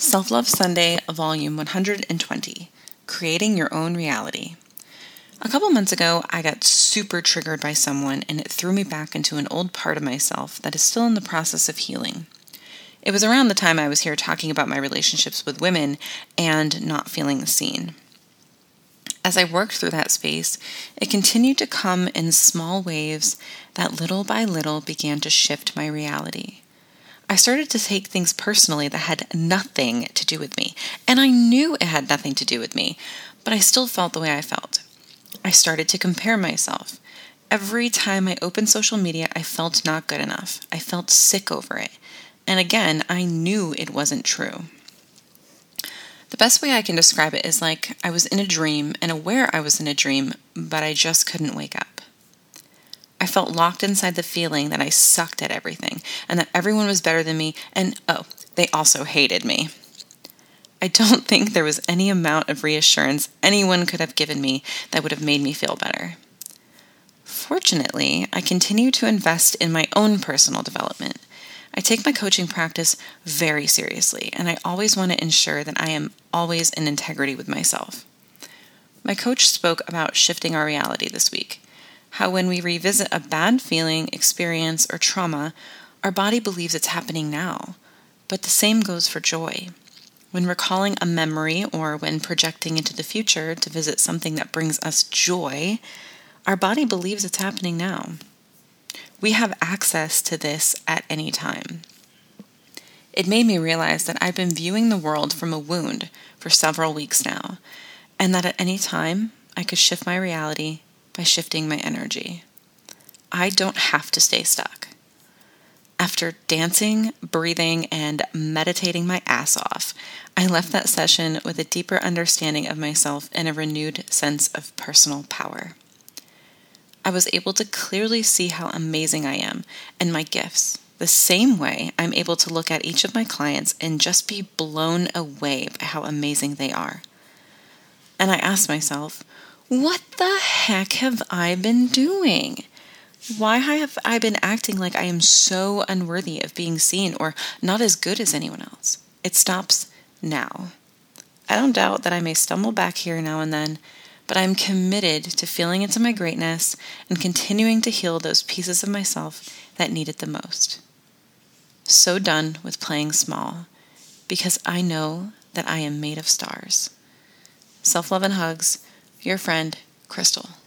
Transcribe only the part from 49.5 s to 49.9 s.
I was in